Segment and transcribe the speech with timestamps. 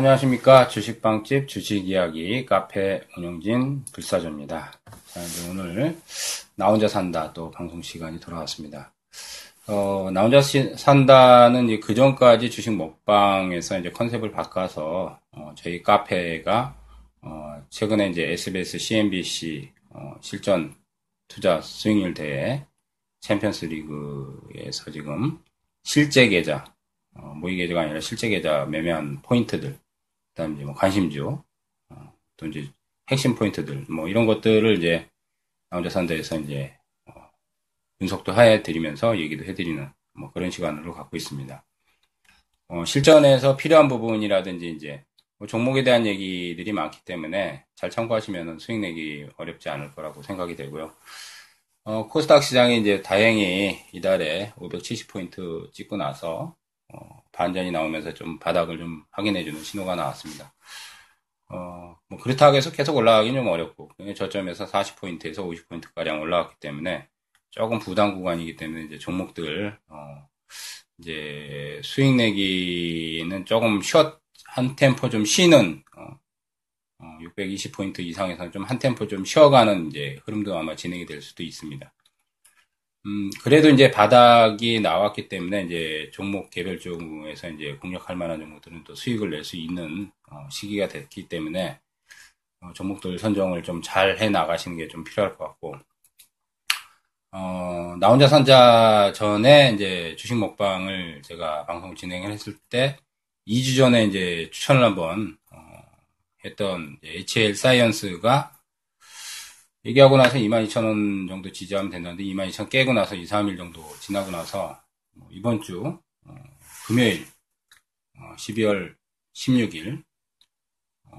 [0.00, 0.66] 안녕하십니까.
[0.68, 4.72] 주식방집 주식이야기 카페 운영진 불사조입니다.
[5.04, 5.94] 자, 이제 오늘
[6.54, 8.94] 나 혼자 산다 또 방송 시간이 돌아왔습니다.
[9.66, 15.82] 어, 나 혼자 시, 산다는 이제 그 전까지 주식 먹방에서 이제 컨셉을 바꿔서 어, 저희
[15.82, 16.74] 카페가
[17.20, 20.74] 어, 최근에 이제 SBS, CNBC 어, 실전
[21.28, 22.64] 투자 수익률 대회
[23.20, 25.40] 챔피언스 리그에서 지금
[25.82, 26.64] 실제 계좌
[27.16, 29.78] 어, 모의 계좌가 아니라 실제 계좌 매매한 포인트들,
[30.40, 31.42] 그 다음에 이제 뭐 관심주,
[31.90, 32.70] 어, 또 이제
[33.10, 35.06] 핵심 포인트들, 뭐 이런 것들을 이제
[35.68, 37.12] 나 혼자 산다에서 이제 어,
[37.98, 41.62] 분석도 해 드리면서 얘기도 해드리는 뭐 그런 시간으로 갖고 있습니다.
[42.68, 45.04] 어, 실전에서 필요한 부분이라든지 이제
[45.36, 50.94] 뭐 종목에 대한 얘기들이 많기 때문에 잘 참고하시면 수익 내기 어렵지 않을 거라고 생각이 되고요.
[51.84, 56.56] 어, 코스닥 시장이 이제 다행히 이달에 570포인트 찍고 나서
[56.94, 60.54] 어, 반전이 나오면서 좀 바닥을 좀 확인해주는 신호가 나왔습니다.
[61.48, 67.08] 어, 뭐 그렇다고 해서 계속 올라가기는 좀 어렵고, 저점에서 40포인트에서 50포인트가량 올라왔기 때문에
[67.50, 70.28] 조금 부담 구간이기 때문에 이제 종목들, 어,
[70.98, 76.20] 이제 수익 내기는 조금 숏, 한 템포 좀 쉬는, 어,
[77.20, 81.92] 620포인트 어, 이상에서는 좀 한 템포 좀 쉬어가는 이제 흐름도 아마 진행이 될 수도 있습니다.
[83.06, 88.94] 음, 그래도 이제 바닥이 나왔기 때문에 이제 종목 개별 종목에서 이제 공략할 만한 종목들은 또
[88.94, 91.80] 수익을 낼 수 있는 어, 시기가 됐기 때문에
[92.60, 95.74] 어, 종목들 선정을 좀 잘 해 나가시는 게 좀 필요할 것 같고.
[97.32, 102.96] 어, 나 혼자 산자 전에 이제 주식 먹방을 제가 방송 진행을 했을 때
[103.46, 105.58] 2주 전에 이제 추천을 한번 어,
[106.44, 108.52] 했던 HL 사이언스가
[109.84, 114.78] 얘기하고 나서 22,000원 정도 지지하면 된다는데 22,000 깨고 나서 2, 3일 정도 지나고 나서
[115.12, 116.34] 뭐 이번 주 어,
[116.86, 117.26] 금요일
[118.18, 118.94] 어, 12월
[119.34, 120.04] 16일
[121.04, 121.16] 어,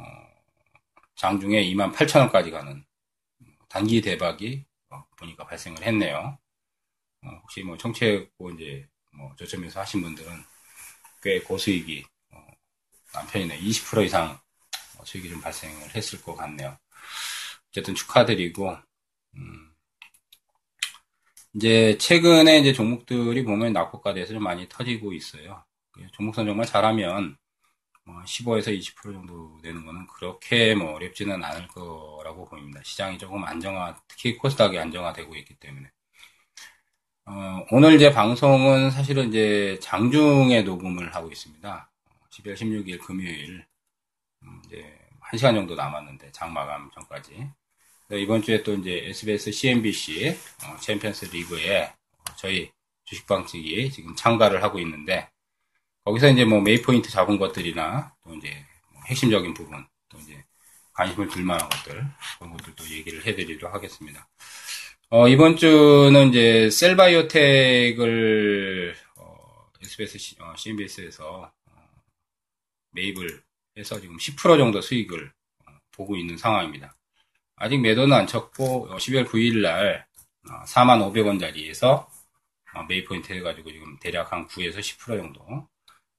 [1.16, 2.86] 장중에 28,000원까지 가는
[3.68, 6.38] 단기 대박이 어, 보니까 발생을 했네요.
[7.24, 10.32] 어, 혹시 뭐 청취했고 이제 뭐 저점에서 하신 분들은
[11.24, 12.48] 꽤 고수익이 어,
[13.14, 14.40] 남편이네 20% 이상
[15.04, 16.78] 수익이 좀 발생을 했을 것 같네요.
[17.72, 18.78] 어쨌든 축하드리고,
[19.36, 19.74] 음,
[21.56, 25.64] 이제 최근에 이제 종목들이 보면 낙폭가돼서 좀 많이 터지고 있어요.
[26.14, 27.38] 종목 선 정말 잘하면
[28.06, 32.82] 뭐 15에서 20% 정도 되는 거는 그렇게 뭐 어렵지는 않을 거라고 보입니다.
[32.84, 35.92] 시장이 조금 안정화, 특히 코스닥이 안정화되고 있기 때문에.
[37.26, 41.92] 어, 오늘 이제 방송은 사실은 이제 장중에 녹음을 하고 있습니다.
[42.32, 43.66] 12월 16일 금요일,
[44.44, 47.52] 음, 이제 1시간 정도 남았는데, 장 마감 전까지.
[48.12, 51.94] 네, 이번 주에 또 이제 SBS CNBC 어, 챔피언스 리그에
[52.38, 52.70] 저희
[53.06, 55.30] 주식방식이 지금 참가를 하고 있는데
[56.04, 60.44] 거기서 이제 뭐 매매 포인트 잡은 것들이나 또 이제 뭐 핵심적인 부분 또 이제
[60.92, 62.06] 관심을 들 만한 것들
[62.38, 64.28] 그런 것들도 얘기를 해드리도록 하겠습니다.
[65.10, 67.98] 어, 이번 주는 이제 셀바이오텍을
[69.20, 71.82] 어, SBS 어, CNBS에서 어,
[72.92, 73.42] 매입을
[73.78, 75.32] 해서 지금 10% 정도 수익을
[75.66, 76.94] 어, 보고 있는 상황입니다.
[77.62, 80.08] 아직 매도는 안 쳤고 12월 9일 날
[80.66, 82.08] 4만500원짜리에서 어,
[82.74, 85.68] 어, 메이 포인트 해가지고 지금 대략 한 9에서 10% 정도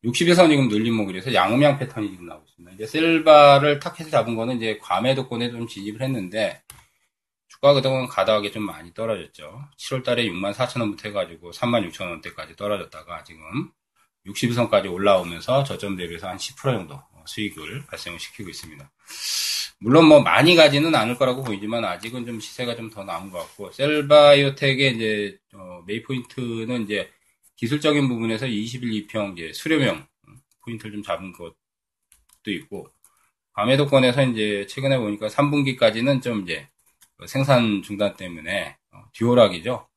[0.04, 2.74] 60에서 지금 늘린 목이라서 양음양 패턴이 지금 나오고 있습니다.
[2.74, 6.62] 이제 셀바를 타켓을 잡은 거는 이제 과매도권에 좀 진입을 했는데
[7.48, 9.64] 주가 그동안 가다하게 좀 많이 떨어졌죠.
[9.78, 13.70] 7월 달에 6만 4천 원부터 해가지고 3만 6천 원대까지 떨어졌다가 지금
[14.26, 18.90] 60일선까지 올라오면서 저점 대비해서 한 10% 정도 수익을 발생을 시키고 있습니다.
[19.78, 23.72] 물론 뭐 많이 가지는 않을 거라고 보이지만 아직은 좀 시세가 좀 더 나은 것 같고
[23.72, 27.10] 셀바이오텍의 이제 어, 메이 포인트는 이제
[27.56, 30.06] 기술적인 부분에서 21 2평 이제 수료명
[30.64, 31.54] 포인트를 좀 잡은 것도
[32.46, 32.88] 있고
[33.54, 36.68] 과매도권에서 이제 최근에 보니까 3분기까지는 좀 이제
[37.16, 39.88] 그 생산 중단 때문에 어, 듀오락이죠.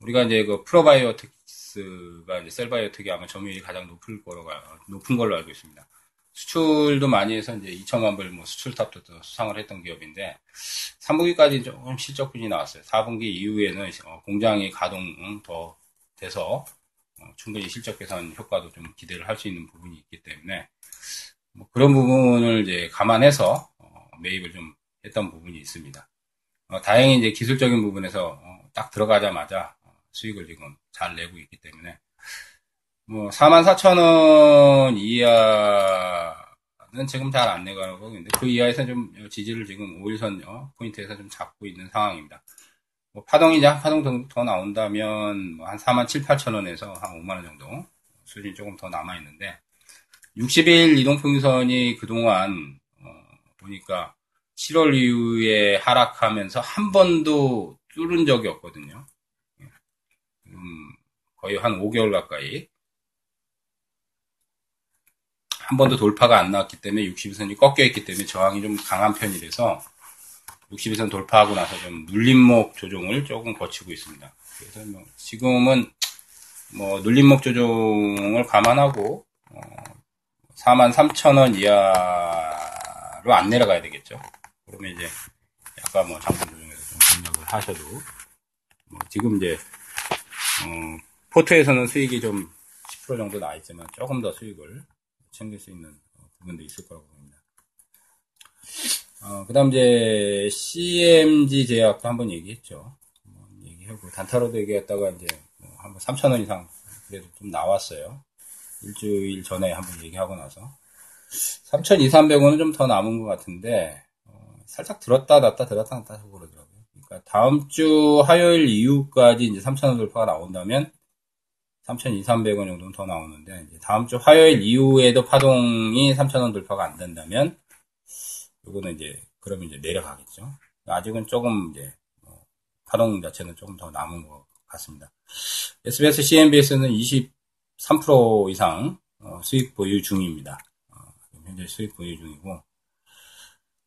[0.00, 4.44] 우리가 이제 그 프로바이오틱스가 이제 셀바이오텍이 아마 점유율이 가장 높을 거로
[4.88, 5.88] 높은 걸로 알고 있습니다.
[6.36, 10.38] 수출도 많이 해서 이제 2천만 불 뭐 수출탑도 수상을 했던 기업인데
[11.00, 12.82] 3분기까지 조금 실적분이 나왔어요.
[12.84, 15.76] 4분기 이후에는 어, 공장이 가동 더
[16.16, 16.64] 돼서
[17.20, 20.68] 어, 충분히 실적 개선 효과도 좀 기대를 할 수 있는 부분이 있기 때문에
[21.52, 24.74] 뭐 그런 부분을 이제 감안해서 어, 매입을 좀
[25.04, 26.08] 했던 부분이 있습니다.
[26.82, 28.40] 다행히 이제 기술적인 부분에서
[28.74, 29.76] 딱 들어가자마자
[30.12, 31.98] 수익을 지금 잘 내고 있기 때문에
[33.08, 36.34] 뭐 4만 4천 원 이하는
[37.08, 40.42] 지금 잘 안 내가고 있는데 그 이하에서 좀 지지를 지금 5일선
[40.76, 42.42] 포인트에서 좀 잡고 있는 상황입니다.
[43.12, 47.20] 뭐 파동이 이제 한 파동 더, 더 나온다면 뭐 한 4만 7, 8천 원에서 한
[47.22, 47.86] 5만 원 정도
[48.24, 49.58] 수준이 조금 더 남아 있는데
[50.36, 53.06] 60일 이동평균선이 그동안 어,
[53.58, 54.14] 보니까
[54.56, 59.06] 7월 이후에 하락하면서 한 번도 뚫은 적이 없거든요.
[60.46, 60.92] 음,
[61.36, 62.68] 거의 한 5개월 가까이
[65.66, 69.82] 한 번도 돌파가 안 나왔기 때문에 60일선이 꺾여 있기 때문에 저항이 좀 강한 편이라서
[70.70, 74.32] 60일선 돌파하고 나서 좀 눌림목 조정을 조금 거치고 있습니다.
[74.58, 75.90] 그래서 뭐 지금은
[76.72, 79.60] 뭐 눌림목 조정을 감안하고 어,
[80.54, 84.20] 43,000원 이하로 안 내려가야 되겠죠.
[84.66, 85.08] 그러면 이제
[85.78, 87.80] 약간 뭐 장군 조정에서 좀 공략을 하셔도
[88.88, 90.98] 뭐 지금 이제 어,
[91.30, 92.48] 포트에서는 수익이 좀
[93.08, 94.84] 10% 정도 나 있지만 조금 더 수익을
[95.36, 95.94] 챙길 수 있는
[96.38, 97.36] 부분도 있을 거라고 봅니다.
[99.22, 102.96] 어, 그 다음 이제 CMG 제약도 한번 얘기했죠.
[103.24, 105.26] 뭐 얘기하고 단타로도 얘기했다가 이제
[105.58, 106.68] 뭐 한번 3,000원 이상
[107.08, 108.22] 그래도 좀 나왔어요.
[108.82, 110.76] 일주일 전에 한번 얘기하고 나서
[111.70, 116.66] 3,200원은 좀 더 남은 것 같은데 어, 살짝 들었다 놨다 들었다 놨다 하고 그러더라고요.
[117.06, 120.92] 그러니까 다음 주 화요일 이후까지 이제 3,000원 돌파가 나온다면
[121.86, 127.58] 3,200원 정도는 더 나오는데 다음 주 화요일 이후에도 파동이 3,000원 돌파가 안 된다면
[128.66, 130.58] 요거는 이제 그러면 이제 내려가겠죠.
[130.86, 131.92] 아직은 조금 이제
[132.22, 132.44] 뭐
[132.84, 135.10] 파동 자체는 조금 더 남은 것 같습니다.
[135.84, 140.58] SBS, CNBS는 23% 이상 어, 수익 보유 중입니다.
[140.90, 140.96] 어,
[141.44, 142.62] 현재 수익 보유 중이고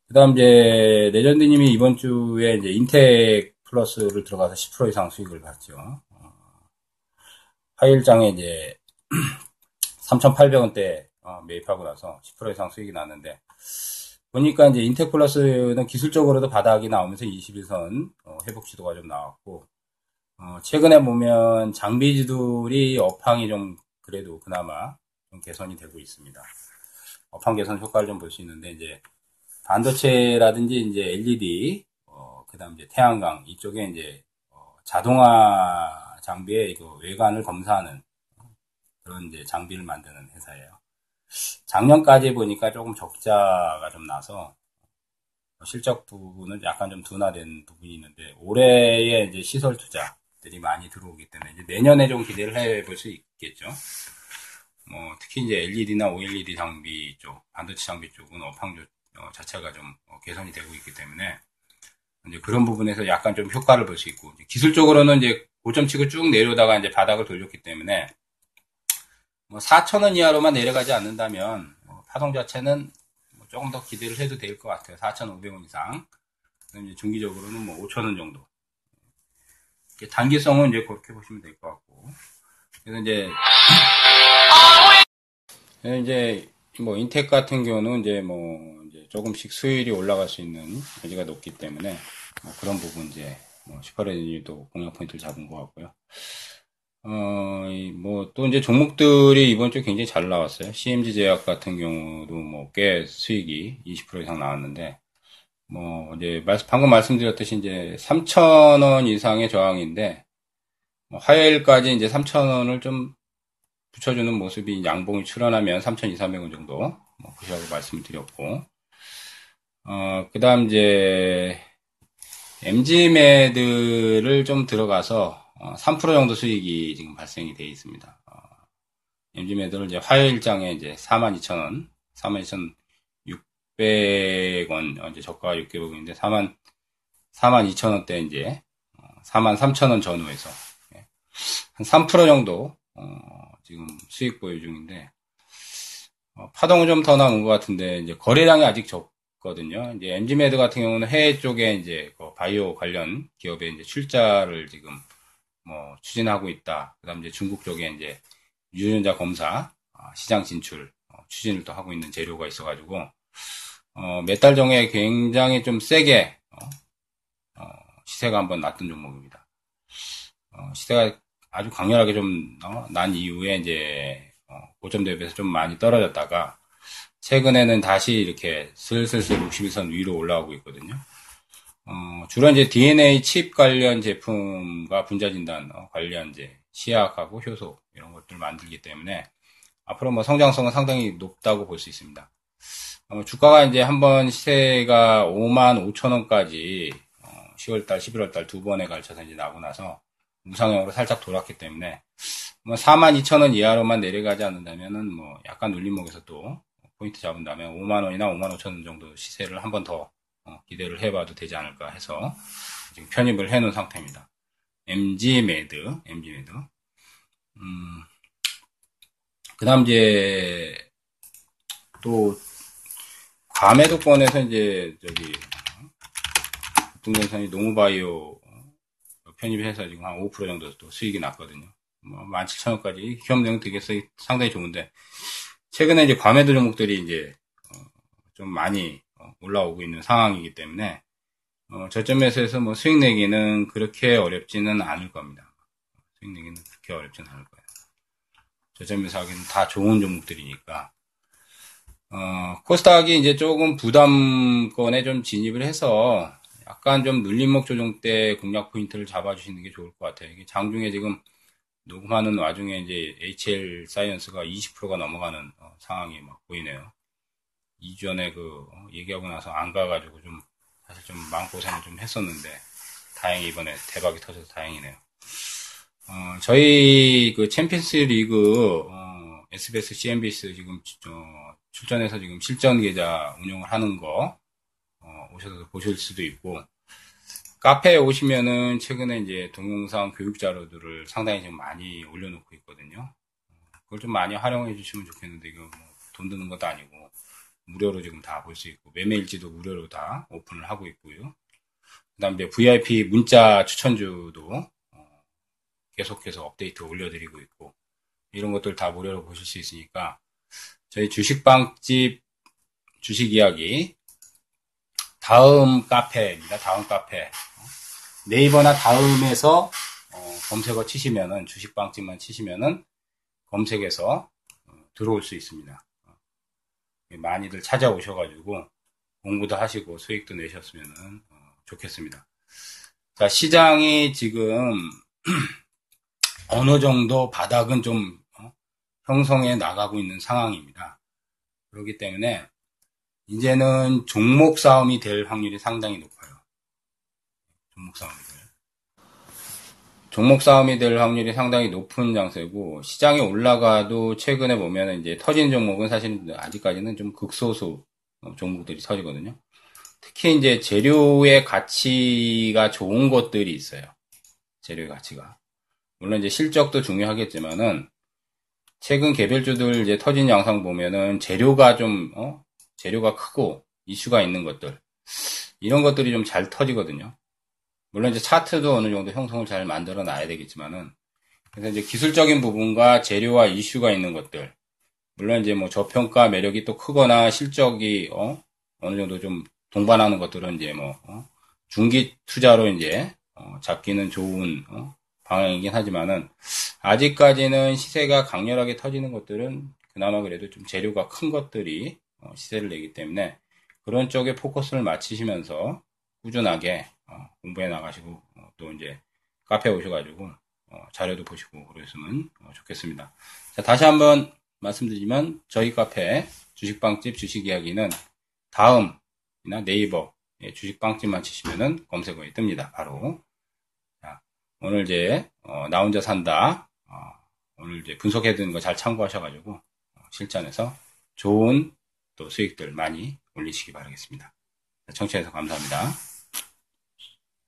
[0.08, 6.00] 그 다음 이제 레전드님이 이번 주에 이제 인텍 플러스를 들어가서 10% 이상 수익을 봤죠.
[7.86, 8.76] 어, 화일장에 이제
[10.08, 11.06] 3,800원대
[11.46, 13.40] 매입하고 나서 10% 이상 수익이 났는데
[14.32, 19.66] 보니까 이제 인텍 플러스는 기술적으로도 바닥이 나오면서 21선 어, 회복 시도가 좀 나왔고
[20.38, 24.96] 어, 최근에 보면 장비지들이 업황이 좀 그래도 그나마
[25.30, 26.40] 좀 개선이 되고 있습니다.
[27.30, 29.00] 업황 개선 효과를 좀 볼 수 있는데 이제
[29.64, 38.02] 반도체라든지 이제 LED 어, 그다음 이제 태양광 이쪽에 이제 어, 자동화 장비의 그 외관을 검사하는
[39.02, 40.78] 그런 이제 장비를 만드는 회사예요.
[41.66, 44.56] 작년까지 보니까 조금 적자가 좀 나서
[45.64, 51.64] 실적 부분은 약간 좀 둔화된 부분이 있는데 올해에 이제 시설 투자들이 많이 들어오기 때문에 이제
[51.68, 53.66] 내년에 좀 기대를 해볼 수 있겠죠.
[54.90, 58.74] 뭐 특히 이제 LED나 OLED 장비 쪽, 반도체 장비 쪽은 업황
[59.18, 61.38] 어, 자체가 좀 어, 개선이 되고 있기 때문에
[62.28, 66.78] 이제 그런 부분에서 약간 좀 효과를 볼 수 있고 기술적으로는 이제 고점 치고 쭉 내려오다가
[66.78, 68.08] 이제 바닥을 돌렸기 때문에
[69.48, 72.90] 뭐 4,000원 이하로만 내려가지 않는다면 뭐 파동 자체는
[73.36, 74.96] 뭐 조금 더 기대를 해도 될 것 같아요.
[74.96, 76.06] 4,500원 이상.
[76.66, 78.46] 그다음 중기적으로는 뭐 5,000원 정도.
[80.10, 82.08] 단기성은 이제 그렇게 보시면 될 것 같고.
[82.84, 83.28] 그래서 이제
[86.00, 88.36] 이제 뭐 인텍 같은 경우는 이제 뭐
[88.88, 91.98] 이제 조금씩 수율이 올라갈 수 있는 여지가 높기 때문에
[92.42, 93.36] 뭐 그런 부분 이제
[93.66, 95.92] 뭐 슈퍼레진이도 공략 포인트를 잡은 것 같고요.
[97.02, 97.10] 어,
[98.02, 100.72] 뭐, 또 이제 종목들이 이번 주에 굉장히 잘 나왔어요.
[100.72, 104.98] CMG 제약 같은 경우도 뭐, 꽤 수익이 20% 이상 나왔는데,
[105.68, 110.24] 뭐, 이제, 방금 말씀드렸듯이 이제 3,000원 이상의 저항인데,
[111.10, 113.14] 뭐 화요일까지 이제 3,000원을 좀
[113.92, 118.62] 붙여주는 모습이 양봉이 출현하면 3,200원 정도, 뭐, 보시라고 말씀을 드렸고,
[119.84, 121.58] 어, 그 다음 이제,
[122.62, 125.42] MG매들을 좀 들어가서,
[125.78, 128.20] 3% 어, 정도 수익이 지금 발생이 되어 있습니다.
[128.26, 128.32] 어,
[129.34, 136.54] MG 매도를 이제 화요일장에 이제 42,000원, 42,600원, 어, 이제 저가가 6개월인데 4만,
[137.32, 138.62] 42,000원대 이제,
[139.24, 140.50] 43,000원 전후에서,
[140.96, 141.06] 예.
[141.78, 142.76] 한3% 정도,
[143.62, 145.10] 지금 수익 보유 중인데,
[146.54, 149.94] 파동은 좀 더 나온 것 같은데, 이제 거래량이 아직 적 거든요.
[149.96, 154.90] 이제 MG매드 같은 경우는 해외 쪽에 이제 그 바이오 관련 기업에 이제 출자를 지금
[155.64, 156.96] 뭐 추진하고 있다.
[157.00, 158.20] 그다음 이제 중국 쪽에 이제
[158.74, 163.08] 유전자 검사 아, 시장 진출 어, 추진을 또 하고 있는 재료가 있어가지고
[163.94, 166.58] 어, 몇 달 전에 굉장히 좀 세게 어,
[167.62, 167.64] 어,
[168.06, 169.46] 시세가 한번 났던 종목입니다.
[170.52, 171.18] 어, 시세가
[171.52, 174.32] 아주 강렬하게 좀난 어, 이후에 이제
[174.80, 176.58] 고점 대비해서 좀 많이 떨어졌다가
[177.20, 180.94] 최근에는 다시 이렇게 슬슬슬 61선 위로 올라오고 있거든요.
[181.86, 188.12] 어, 주로 이제 DNA 칩 관련 제품과 분자 진단 어, 관련 이제 시약하고 효소 이런
[188.12, 189.26] 것들 만들기 때문에
[189.84, 192.30] 앞으로 뭐 성장성은 상당히 높다고 볼 수 있습니다.
[193.10, 196.92] 어, 주가가 이제 한번 시세가 5만 5천 원까지
[197.24, 200.00] 어, 10월달, 11월달 두 번에 걸쳐서 이제 나고 나서
[200.46, 202.02] 우상향으로 살짝 돌았기 때문에
[202.64, 206.60] 뭐 42,000원 이하로만 내려가지 않는다면은 뭐 약간 눌림목에서 또
[207.00, 210.10] 포인트 잡은 다음에 5만 원이나 5만 5천 원 정도 시세를 한 번더
[210.44, 212.36] 어, 기대를 해봐도 되지 않을까 해서
[212.94, 214.28] 지금 편입을 해 놓은 상태입니다.
[214.86, 216.50] MG 매드, MG 매드.
[217.56, 218.02] 음,
[219.56, 220.76] 그 다음 이제
[222.02, 222.38] 또
[223.48, 225.32] 과매도권에서 이제 저기
[227.02, 228.38] 북동산이 농우바이오
[229.38, 231.72] 편입해서 지금 한 5% 정도 또 수익이 났거든요.
[232.02, 233.80] 뭐 17,000원까지 기업 내용 되게
[234.18, 234.90] 상당히 좋은데
[235.70, 237.34] 최근에 이제 과매도 종목들이 이제
[237.68, 237.80] 어,
[238.34, 241.02] 좀 많이 어, 올라오고 있는 상황이기 때문에
[241.72, 245.52] 어, 저점에서 해서 뭐 수익 내기는 그렇게 어렵지는 않을 겁니다.
[246.18, 247.60] 수익 내기는 그렇게 어렵지는 않을 거예요.
[248.74, 250.90] 저점에서 하기는 다 좋은 종목들이니까
[252.12, 256.32] 어, 코스닥이 이제 조금 부담권에 좀 진입을 해서
[256.66, 260.30] 약간 좀 눌림목 조정 때 공략 포인트를 잡아주시는 게 좋을 것 같아요.
[260.32, 261.20] 이게 장중에 지금
[261.84, 266.92] 녹음하는 와중에 이제 HL 사이언스가 20%가 넘어가는 어, 상황이 막 보이네요.
[267.82, 270.40] 2주 전에 그 어, 얘기하고 나서 안 가가지고 좀
[270.86, 272.48] 사실 좀 마음고생을 좀 했었는데
[273.16, 274.94] 다행히 이번에 대박이 터져서 다행이네요.
[276.08, 283.70] 어, 저희 그 챔피언스 리그 어, SBS, CNBC 지금 어, 출전해서 지금 실전 계좌 운영을
[283.70, 284.38] 하는 거
[285.00, 286.62] 어, 오셔서 보실 수도 있고
[287.60, 293.12] 카페에 오시면은 최근에 이제 동영상 교육 자료들을 상당히 좀 많이 올려놓고 있거든요.
[293.84, 297.10] 그걸 좀 많이 활용해 주시면 좋겠는데 이거 뭐 돈 드는 것도 아니고
[297.66, 301.34] 무료로 지금 다 볼 수 있고 매매 일지도 무료로 다 오픈을 하고 있고요.
[302.16, 304.50] 그다음 에 VIP 문자 추천주도
[304.92, 305.22] 어,
[305.96, 307.74] 계속해서 업데이트 올려드리고 있고
[308.32, 310.18] 이런 것들 다 무료로 보실 수 있으니까
[310.90, 312.22] 저희 주식방집
[313.00, 313.96] 주식 이야기
[315.20, 316.58] 다음 카페입니다.
[316.58, 317.30] 다음 카페
[318.26, 319.70] 네이버나 다음에서
[320.12, 322.84] 어, 검색어 치시면은 주식방집만 치시면은
[323.46, 324.30] 검색해서
[324.66, 325.84] 어, 들어올 수 있습니다.
[326.06, 326.16] 어,
[327.16, 328.68] 많이들 찾아오셔가지고
[329.22, 330.84] 공부도 하시고 수익도 내셨으면
[331.30, 332.26] 어, 좋겠습니다.
[333.14, 334.90] 자 시장이 지금
[336.48, 338.52] 어느 정도 바닥은 좀 어,
[339.06, 341.00] 형성해 나가고 있는 상황입니다.
[341.70, 342.46] 그렇기 때문에
[343.28, 346.29] 이제는 종목 싸움이 될 확률이 상당히 높아요.
[347.80, 348.50] 종목 싸움이 될.
[350.10, 356.20] 종목 싸움이 될 확률이 상당히 높은 장세고 시장이 올라가도 최근에 보면 이제 터진 종목은 사실
[356.36, 357.82] 아직까지는 좀 극소수
[358.36, 359.34] 종목들이 터지거든요.
[360.02, 363.82] 특히 이제 재료의 가치가 좋은 것들이 있어요.
[364.60, 365.38] 재료의 가치가.
[366.00, 367.88] 물론 이제 실적도 중요하겠지만은
[368.80, 372.42] 최근 개별주들 이제 터진 양상 보면은 재료가 좀 어?
[372.76, 374.78] 재료가 크고 이슈가 있는 것들
[375.60, 377.14] 이런 것들이 좀 잘 터지거든요.
[377.92, 380.90] 물론 이제 차트도 어느 정도 형성을 잘 만들어 놔야 되겠지만은
[381.50, 384.54] 그래서 이제 기술적인 부분과 재료와 이슈가 있는 것들
[385.16, 388.42] 물론 이제 뭐 저평가 매력이 또 크거나 실적이 어?
[388.80, 391.28] 어느 정도 좀 동반하는 것들은 이제 뭐 어?
[391.68, 394.94] 중기 투자로 이제 어, 잡기는 좋은 어?
[395.24, 396.28] 방향이긴 하지만은
[396.80, 403.36] 아직까지는 시세가 강렬하게 터지는 것들은 그나마 그래도 좀 재료가 큰 것들이 어, 시세를 내기 때문에
[403.84, 405.82] 그런 쪽에 포커스를 맞추시면서
[406.22, 406.99] 꾸준하게 어,
[407.42, 409.00] 공부해 나가시고 어, 또 이제
[409.44, 410.30] 카페 오셔가지고
[410.92, 413.12] 자료도 보시고 그러시면 좋겠습니다.
[413.54, 417.88] 자, 다시 한번 말씀드리면 저희 카페 주식빵집 주식 이야기는
[418.50, 420.12] 다음이나 네이버
[420.42, 422.72] 예, 주식빵집만 치시면은 검색어에 뜹니다.
[422.72, 423.22] 바로
[424.02, 424.20] 자,
[424.60, 426.94] 오늘 이제 어, 나 혼자 산다 어,
[427.56, 430.74] 오늘 이제 분석해 두는 거잘 참고하셔가지고 어, 실전에서
[431.16, 431.74] 좋은
[432.16, 434.32] 또 수익들 많이 올리시기 바라겠습니다.
[434.94, 436.09] 청취해서 감사합니다.